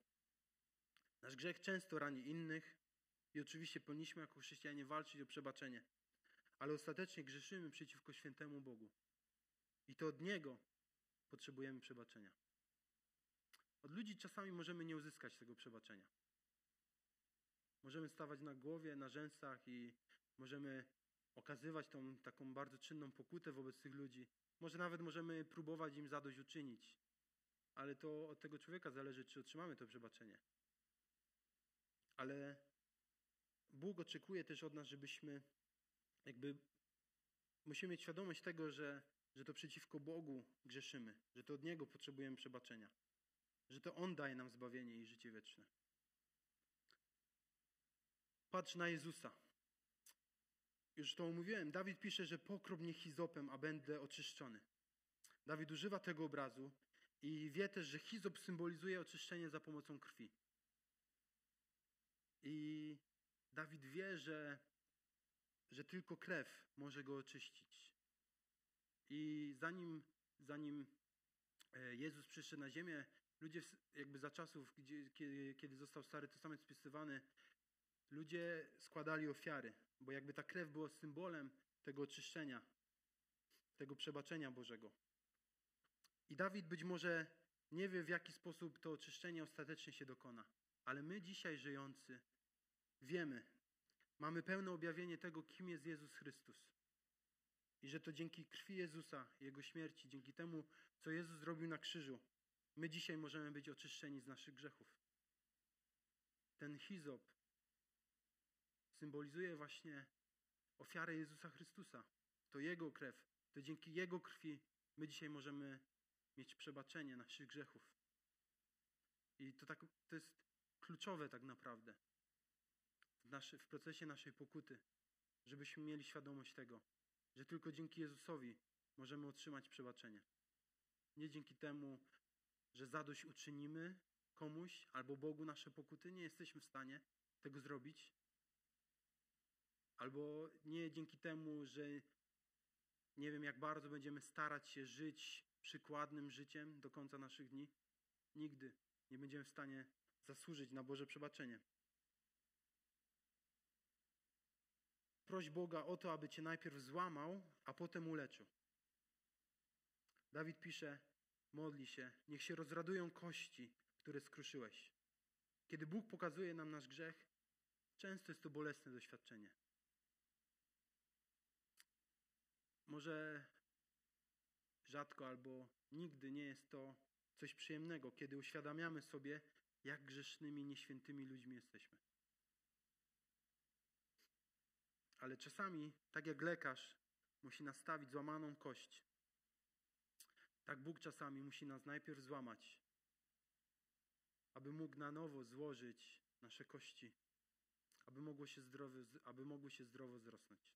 [1.26, 2.76] Nasz grzech często rani innych
[3.34, 5.84] i oczywiście powinniśmy jako chrześcijanie walczyć o przebaczenie,
[6.60, 8.90] ale ostatecznie grzeszymy przeciwko świętemu Bogu.
[9.88, 10.58] I to od Niego
[11.30, 12.32] potrzebujemy przebaczenia.
[13.84, 16.08] Od ludzi czasami możemy nie uzyskać tego przebaczenia.
[17.84, 19.94] Możemy stawać na głowie, na rzęsach i
[20.38, 20.86] możemy
[21.36, 24.28] okazywać tą taką bardzo czynną pokutę wobec tych ludzi.
[24.60, 26.96] Może nawet możemy próbować im zadośćuczynić.
[27.76, 30.38] Ale to od tego człowieka zależy, czy otrzymamy to przebaczenie.
[32.18, 32.56] Ale
[33.72, 35.42] Bóg oczekuje też od nas, żebyśmy
[36.26, 36.58] jakby
[37.66, 39.02] musimy mieć świadomość tego, że,
[39.36, 42.90] że to przeciwko Bogu grzeszymy, że to od Niego potrzebujemy przebaczenia,
[43.70, 45.66] że to On daje nam zbawienie i życie wieczne.
[48.52, 49.32] Patrz na Jezusa.
[50.98, 51.72] Już to omówiłem.
[51.72, 54.62] Dawid pisze, że pokrop mnie hizopem, a będę oczyszczony.
[55.46, 56.72] Dawid używa tego obrazu
[57.22, 60.30] i wie też, że hizop symbolizuje oczyszczenie za pomocą krwi.
[62.46, 62.98] I
[63.54, 64.60] Dawid wie, że,
[65.72, 67.92] że tylko krew może go oczyścić.
[69.10, 70.04] I zanim,
[70.40, 70.86] zanim
[71.74, 73.06] e, Jezus przyszedł na ziemię,
[73.42, 73.62] ludzie
[73.96, 77.22] jakby za czasów, gdzie, kiedy, kiedy został Stary Testament spisywany,
[78.12, 81.50] ludzie składali ofiary, bo jakby ta krew była symbolem
[81.84, 82.62] tego oczyszczenia,
[83.78, 84.92] tego przebaczenia Bożego.
[86.30, 87.28] I Dawid być może
[87.72, 90.46] nie wie, w jaki sposób to oczyszczenie ostatecznie się dokona,
[90.86, 92.20] ale my dzisiaj żyjący
[93.02, 93.46] wiemy,
[94.20, 96.56] mamy pełne objawienie tego, kim jest Jezus Chrystus.
[97.82, 100.66] I że to dzięki krwi Jezusa, Jego śmierci, dzięki temu,
[101.00, 102.20] co Jezus zrobił na krzyżu,
[102.76, 104.88] my dzisiaj możemy być oczyszczeni z naszych grzechów.
[106.58, 107.22] Ten hizop
[109.00, 110.06] symbolizuje właśnie
[110.78, 112.04] ofiarę Jezusa Chrystusa.
[112.52, 113.16] To Jego krew,
[113.52, 114.60] to dzięki Jego krwi
[114.98, 115.80] my dzisiaj możemy
[116.38, 117.82] mieć przebaczenie naszych grzechów.
[119.40, 120.28] I to, tak, to jest
[120.80, 121.94] kluczowe tak naprawdę
[123.26, 124.80] w, naszy, w procesie naszej pokuty,
[125.46, 126.82] żebyśmy mieli świadomość tego,
[127.36, 128.58] że tylko dzięki Jezusowi
[128.98, 130.22] możemy otrzymać przebaczenie.
[131.18, 132.00] Nie dzięki temu,
[132.74, 133.96] że zadość uczynimy
[134.36, 137.02] komuś albo Bogu nasze pokuty, nie jesteśmy w stanie
[137.42, 138.12] tego zrobić.
[139.98, 141.84] Albo nie dzięki temu, że
[143.18, 147.68] nie wiem, jak bardzo będziemy starać się żyć przykładnym życiem do końca naszych dni.
[148.36, 148.74] Nigdy
[149.12, 149.86] nie będziemy w stanie
[150.22, 151.60] zasłużyć na Boże przebaczenie.
[155.28, 158.46] Proś Boga o to, aby cię najpierw złamał, a potem uleczył.
[160.32, 161.00] Dawid pisze,
[161.54, 164.92] modli się, niech się rozradują kości, które skruszyłeś.
[165.68, 167.26] Kiedy Bóg pokazuje nam nasz grzech,
[167.98, 169.52] często jest to bolesne doświadczenie.
[172.88, 173.46] Może
[174.84, 176.96] rzadko albo nigdy nie jest to
[177.36, 179.42] coś przyjemnego, kiedy uświadamiamy sobie,
[179.84, 181.98] jak grzesznymi, nieświętymi ludźmi jesteśmy.
[185.26, 186.96] Ale czasami, tak jak lekarz
[187.44, 189.04] musi nastawić złamaną kość,
[190.66, 192.80] tak Bóg czasami musi nas najpierw złamać,
[194.54, 197.14] aby mógł na nowo złożyć nasze kości,
[198.06, 200.76] aby, mogło się zdrowy, aby mogły się zdrowo wzrosnąć.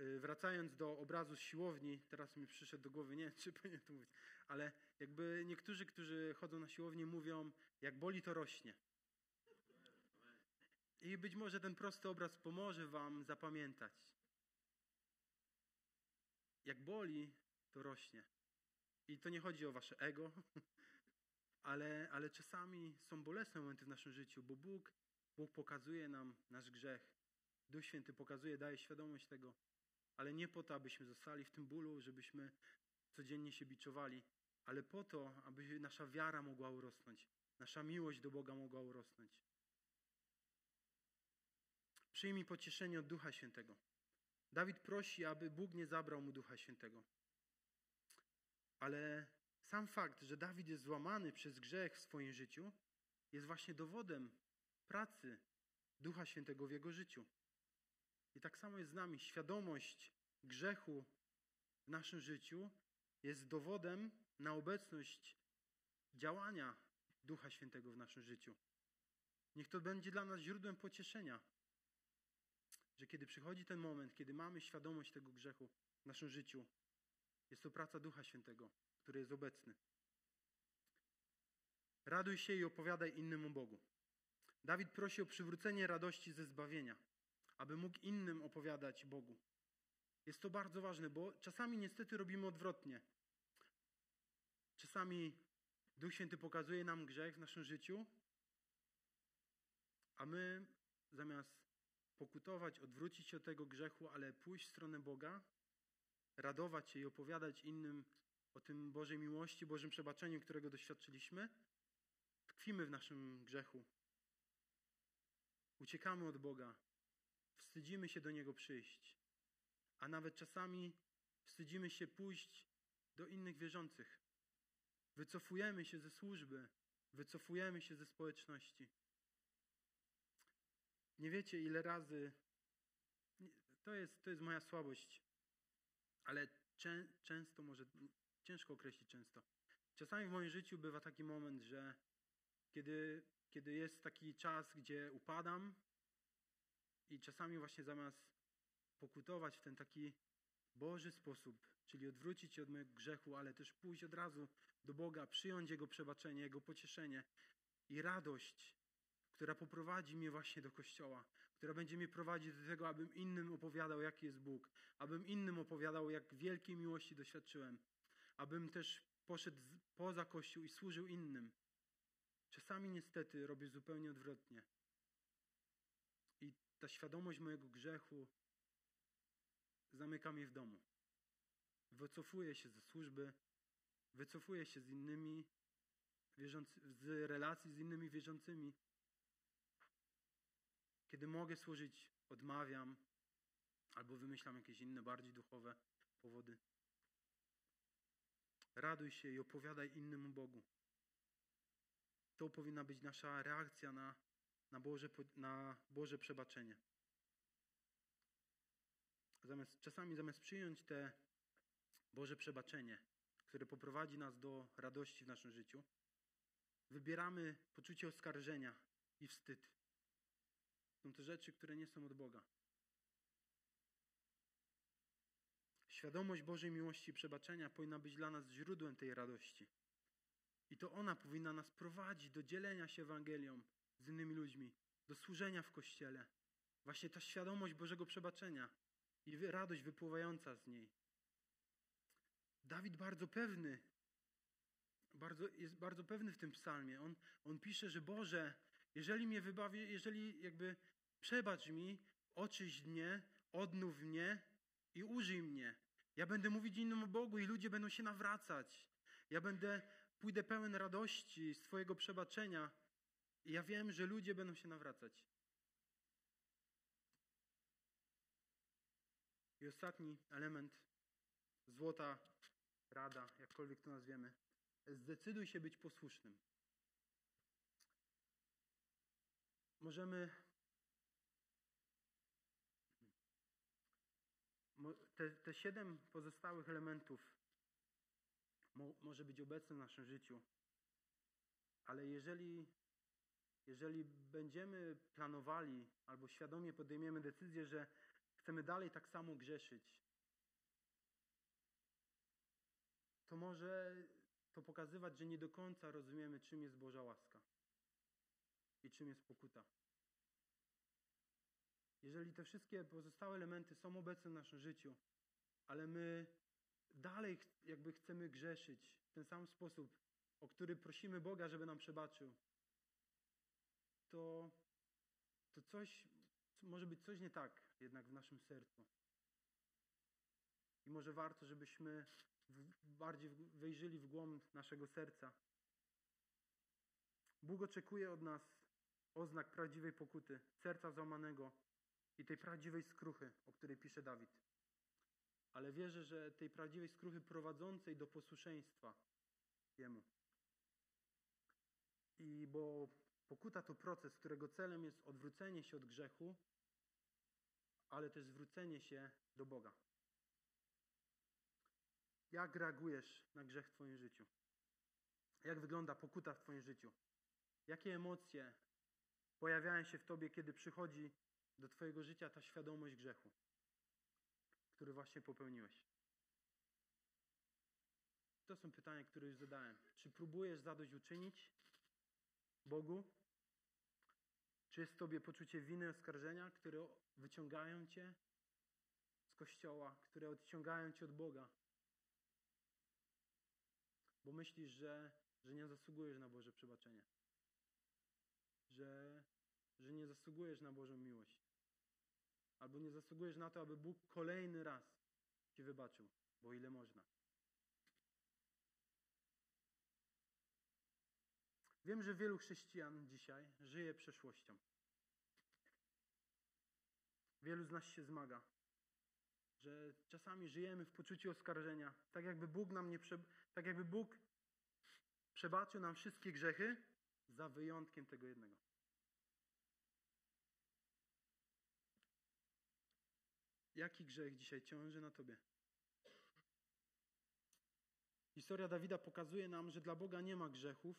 [0.00, 3.92] Y, wracając do obrazu z siłowni, teraz mi przyszedł do głowy, nie czy powinien to
[3.92, 4.12] mówić,
[4.48, 7.52] ale jakby niektórzy, którzy chodzą na siłownię, mówią,
[7.82, 8.74] jak boli, to rośnie.
[11.04, 13.92] I być może ten prosty obraz pomoże Wam zapamiętać.
[16.64, 17.32] Jak boli,
[17.72, 18.24] to rośnie.
[19.08, 20.32] I to nie chodzi o Wasze ego,
[21.62, 24.92] ale, ale czasami są bolesne momenty w naszym życiu, bo Bóg,
[25.36, 27.08] Bóg pokazuje nam nasz grzech.
[27.68, 29.54] Duch Święty pokazuje, daje świadomość tego,
[30.16, 32.50] ale nie po to, abyśmy zostali w tym bólu, żebyśmy
[33.12, 34.22] codziennie się biczowali,
[34.64, 39.44] ale po to, aby nasza wiara mogła urosnąć, nasza miłość do Boga mogła urosnąć.
[42.14, 43.74] Przyjmij pocieszenie od Ducha Świętego.
[44.52, 47.04] Dawid prosi, aby Bóg nie zabrał mu Ducha Świętego.
[48.80, 49.26] Ale
[49.62, 52.72] sam fakt, że Dawid jest złamany przez grzech w swoim życiu,
[53.32, 54.30] jest właśnie dowodem
[54.88, 55.38] pracy
[56.00, 57.26] Ducha Świętego w jego życiu.
[58.34, 59.18] I tak samo jest z nami.
[59.18, 61.04] Świadomość grzechu
[61.86, 62.70] w naszym życiu
[63.22, 65.36] jest dowodem na obecność
[66.14, 66.76] działania
[67.24, 68.54] Ducha Świętego w naszym życiu.
[69.56, 71.40] Niech to będzie dla nas źródłem pocieszenia,
[72.96, 75.68] że kiedy przychodzi ten moment, kiedy mamy świadomość tego grzechu
[76.02, 76.66] w naszym życiu,
[77.50, 78.70] jest to praca Ducha Świętego,
[79.02, 79.74] który jest obecny.
[82.04, 83.78] Raduj się i opowiadaj innym o Bogu.
[84.64, 86.96] Dawid prosi o przywrócenie radości ze zbawienia,
[87.58, 89.38] aby mógł innym opowiadać Bogu.
[90.26, 93.00] Jest to bardzo ważne, bo czasami niestety robimy odwrotnie.
[94.76, 95.36] Czasami
[95.96, 98.06] Duch Święty pokazuje nam grzech w naszym życiu,
[100.16, 100.66] a my
[101.12, 101.63] zamiast
[102.18, 105.42] pokutować, odwrócić się od tego grzechu, ale pójść w stronę Boga,
[106.36, 108.04] radować się i opowiadać innym
[108.54, 111.48] o tym Bożej miłości, Bożym przebaczeniu, którego doświadczyliśmy,
[112.46, 113.84] tkwimy w naszym grzechu.
[115.78, 116.74] Uciekamy od Boga,
[117.62, 119.16] wstydzimy się do Niego przyjść,
[119.98, 120.94] a nawet czasami
[121.44, 122.66] wstydzimy się pójść
[123.16, 124.20] do innych wierzących.
[125.16, 126.68] Wycofujemy się ze służby,
[127.12, 128.88] wycofujemy się ze społeczności.
[131.18, 132.32] Nie wiecie, ile razy.
[133.82, 135.22] To jest, to jest moja słabość,
[136.24, 137.84] ale czę, często, może
[138.44, 139.42] ciężko określić często.
[139.96, 141.94] Czasami w moim życiu bywa taki moment, że
[142.70, 145.74] kiedy, kiedy jest taki czas, gdzie upadam
[147.10, 148.34] i czasami właśnie zamiast
[148.98, 150.12] pokutować w ten taki
[150.74, 154.48] Boży sposób, czyli odwrócić się od mojego grzechu, ale też pójść od razu
[154.84, 157.24] do Boga, przyjąć Jego przebaczenie, Jego pocieszenie
[157.88, 158.74] i radość,
[159.34, 161.24] która poprowadzi mnie właśnie do Kościoła,
[161.56, 164.68] która będzie mnie prowadzić do tego, abym innym opowiadał, jaki jest Bóg,
[164.98, 167.78] abym innym opowiadał, jak wielkiej miłości doświadczyłem,
[168.36, 169.56] abym też poszedł
[169.96, 171.52] poza Kościół i służył innym.
[172.50, 174.62] Czasami niestety robię zupełnie odwrotnie.
[176.40, 178.28] I ta świadomość mojego grzechu
[179.92, 180.78] zamyka mnie w domu.
[181.90, 183.32] Wycofuję się ze służby,
[184.14, 185.44] wycofuję się z innymi
[186.82, 188.74] z relacji z innymi wierzącymi.
[191.14, 192.96] Kiedy mogę służyć, odmawiam
[193.94, 195.74] albo wymyślam jakieś inne, bardziej duchowe
[196.22, 196.58] powody.
[198.74, 200.64] Raduj się i opowiadaj innym Bogu.
[202.36, 204.14] To powinna być nasza reakcja na,
[204.70, 206.76] na, Boże, na Boże przebaczenie.
[209.44, 211.12] Zamiast, czasami zamiast przyjąć te
[212.12, 213.00] Boże przebaczenie,
[213.48, 215.82] które poprowadzi nas do radości w naszym życiu,
[216.90, 218.74] wybieramy poczucie oskarżenia
[219.20, 219.83] i wstyd.
[221.04, 222.42] Są to rzeczy, które nie są od Boga.
[225.88, 229.68] Świadomość Bożej miłości i przebaczenia powinna być dla nas źródłem tej radości.
[230.70, 233.62] I to ona powinna nas prowadzić do dzielenia się Ewangelią
[233.98, 234.72] z innymi ludźmi,
[235.08, 236.24] do służenia w Kościele.
[236.84, 238.70] Właśnie ta świadomość Bożego przebaczenia
[239.26, 240.90] i radość wypływająca z niej.
[242.64, 243.78] Dawid bardzo pewny,
[245.14, 247.00] bardzo, jest bardzo pewny w tym psalmie.
[247.00, 248.54] On, on pisze, że Boże,
[248.94, 250.76] jeżeli mnie wybawi, jeżeli jakby
[251.24, 251.98] przebacz mi,
[252.34, 254.42] oczyść mnie, odnów mnie
[254.94, 255.74] i użyj mnie.
[256.16, 258.88] Ja będę mówić innym Bogu i ludzie będą się nawracać.
[259.30, 259.82] Ja będę,
[260.20, 262.70] pójdę pełen radości z Twojego przebaczenia.
[263.44, 265.26] I ja wiem, że ludzie będą się nawracać.
[269.60, 270.80] I ostatni element,
[271.66, 272.18] złota
[272.90, 274.32] rada, jakkolwiek to nazwiemy.
[274.86, 276.36] Zdecyduj się być posłusznym.
[279.80, 280.43] Możemy
[285.16, 287.20] te, te siedem pozostałych elementów
[288.74, 290.40] mo, może być obecne w naszym życiu,
[291.84, 292.66] ale jeżeli,
[293.66, 297.86] jeżeli będziemy planowali albo świadomie podejmiemy decyzję, że
[298.36, 299.82] chcemy dalej tak samo grzeszyć,
[303.28, 303.96] to może
[304.52, 307.38] to pokazywać, że nie do końca rozumiemy, czym jest Boża łaska
[308.82, 309.64] i czym jest pokuta.
[312.04, 314.94] Jeżeli te wszystkie pozostałe elementy są obecne w naszym życiu,
[315.66, 316.26] ale my
[316.94, 319.90] dalej jakby chcemy grzeszyć w ten sam sposób,
[320.40, 322.34] o który prosimy Boga, żeby nam przebaczył,
[324.10, 324.50] to,
[325.52, 326.06] to coś,
[326.62, 328.84] może być coś nie tak jednak w naszym sercu.
[330.86, 332.06] I może warto, żebyśmy
[332.82, 335.32] bardziej wejrzyli w głąb naszego serca.
[337.42, 338.42] Bóg oczekuje od nas
[339.14, 341.52] oznak prawdziwej pokuty, serca złamanego
[342.18, 344.30] i tej prawdziwej skruchy, o której pisze Dawid.
[345.52, 348.94] Ale wierzę, że tej prawdziwej skruchy prowadzącej do posłuszeństwa
[349.78, 350.02] Jemu.
[352.18, 352.88] I bo
[353.28, 356.36] pokuta to proces, którego celem jest odwrócenie się od grzechu,
[357.90, 359.72] ale też zwrócenie się do Boga.
[362.32, 364.26] Jak reagujesz na grzech w Twoim życiu?
[365.44, 366.92] Jak wygląda pokuta w Twoim życiu?
[367.66, 368.52] Jakie emocje
[369.38, 371.12] pojawiają się w Tobie, kiedy przychodzi
[371.58, 373.30] do Twojego życia ta świadomość grzechu,
[374.74, 375.84] który właśnie popełniłeś?
[378.46, 379.76] To są pytania, które już zadałem.
[379.96, 381.50] Czy próbujesz zadośćuczynić
[382.64, 383.04] Bogu?
[384.70, 388.14] Czy jest w Tobie poczucie winy, oskarżenia, które wyciągają Cię
[389.26, 391.48] z Kościoła, które odciągają Cię od Boga?
[394.24, 395.10] Bo myślisz, że,
[395.44, 397.02] że nie zasługujesz na Boże przebaczenie.
[398.70, 399.22] Że,
[399.78, 401.43] że nie zasługujesz na Bożą miłość.
[402.64, 404.82] Albo nie zasługujesz na to, aby Bóg kolejny raz
[405.52, 406.08] Ci wybaczył,
[406.42, 407.02] bo ile można.
[411.84, 414.58] Wiem, że wielu chrześcijan dzisiaj żyje przeszłością.
[417.42, 418.42] Wielu z nas się zmaga,
[419.56, 423.18] że czasami żyjemy w poczuciu oskarżenia, tak jakby Bóg nam nie prze,
[423.54, 424.18] tak jakby Bóg
[425.34, 426.76] przebaczył nam wszystkie grzechy,
[427.28, 428.63] za wyjątkiem tego jednego.
[433.74, 435.36] Jaki grzech dzisiaj ciąży na tobie?
[438.34, 440.96] Historia Dawida pokazuje nam, że dla Boga nie ma grzechów,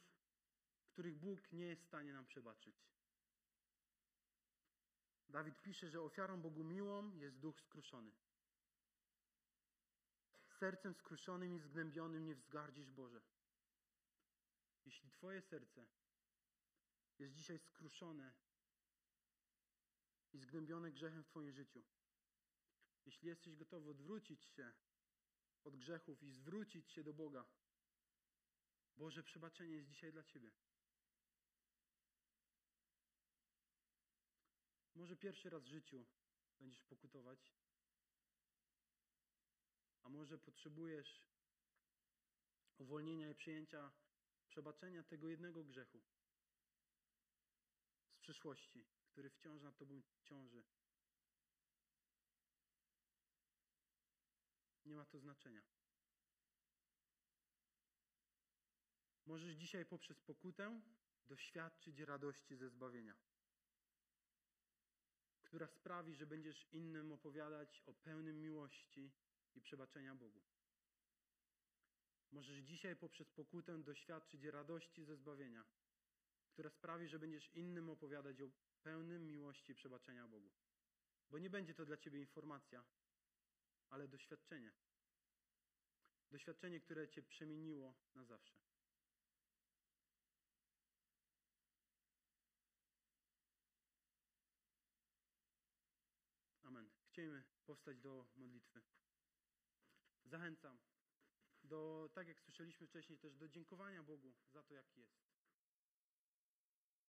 [0.88, 2.76] których Bóg nie jest w stanie nam przebaczyć.
[5.30, 8.11] Dawid pisze, że ofiarą Bogu miłą jest duch skruszony.
[10.49, 13.21] Sercem skruszonym i zgnębionym nie wzgardzisz Boże.
[14.86, 15.86] Jeśli Twoje serce
[17.19, 18.34] jest dzisiaj skruszone
[20.34, 21.84] i zgnębione grzechem w Twoim życiu,
[23.05, 24.73] jeśli jesteś gotowy odwrócić się
[25.63, 27.45] od grzechów i zwrócić się do Boga,
[28.97, 30.51] Boże przebaczenie jest dzisiaj dla Ciebie.
[34.95, 36.05] Może pierwszy raz w życiu
[36.59, 37.53] będziesz pokutować,
[40.03, 41.23] a może potrzebujesz
[42.77, 43.91] uwolnienia i przyjęcia
[44.47, 46.01] przebaczenia tego jednego grzechu
[48.09, 50.63] z przeszłości, który wciąż nad Tobą ciąży.
[54.86, 55.61] Nie ma to znaczenia.
[59.25, 60.81] Możesz dzisiaj poprzez pokutę
[61.27, 63.15] doświadczyć radości ze zbawienia,
[65.43, 69.11] która sprawi, że będziesz innym opowiadać o pełnym miłości
[69.55, 70.41] i przebaczenia Bogu.
[72.31, 75.65] Możesz dzisiaj poprzez pokutę doświadczyć radości ze zbawienia,
[76.49, 78.49] która sprawi, że będziesz innym opowiadać o
[78.83, 80.51] pełnym miłości i przebaczenia Bogu.
[81.29, 82.83] Bo nie będzie to dla ciebie informacja,
[83.95, 84.71] ale doświadczenie.
[86.31, 88.55] Doświadczenie, które cię przemieniło na zawsze.
[96.63, 96.89] Amen.
[97.07, 98.81] Chcielibyśmy powstać do modlitwy.
[100.25, 100.79] Zachęcam
[101.63, 105.34] do, tak jak słyszeliśmy wcześniej, też do dziękowania Bogu za to, jaki jest.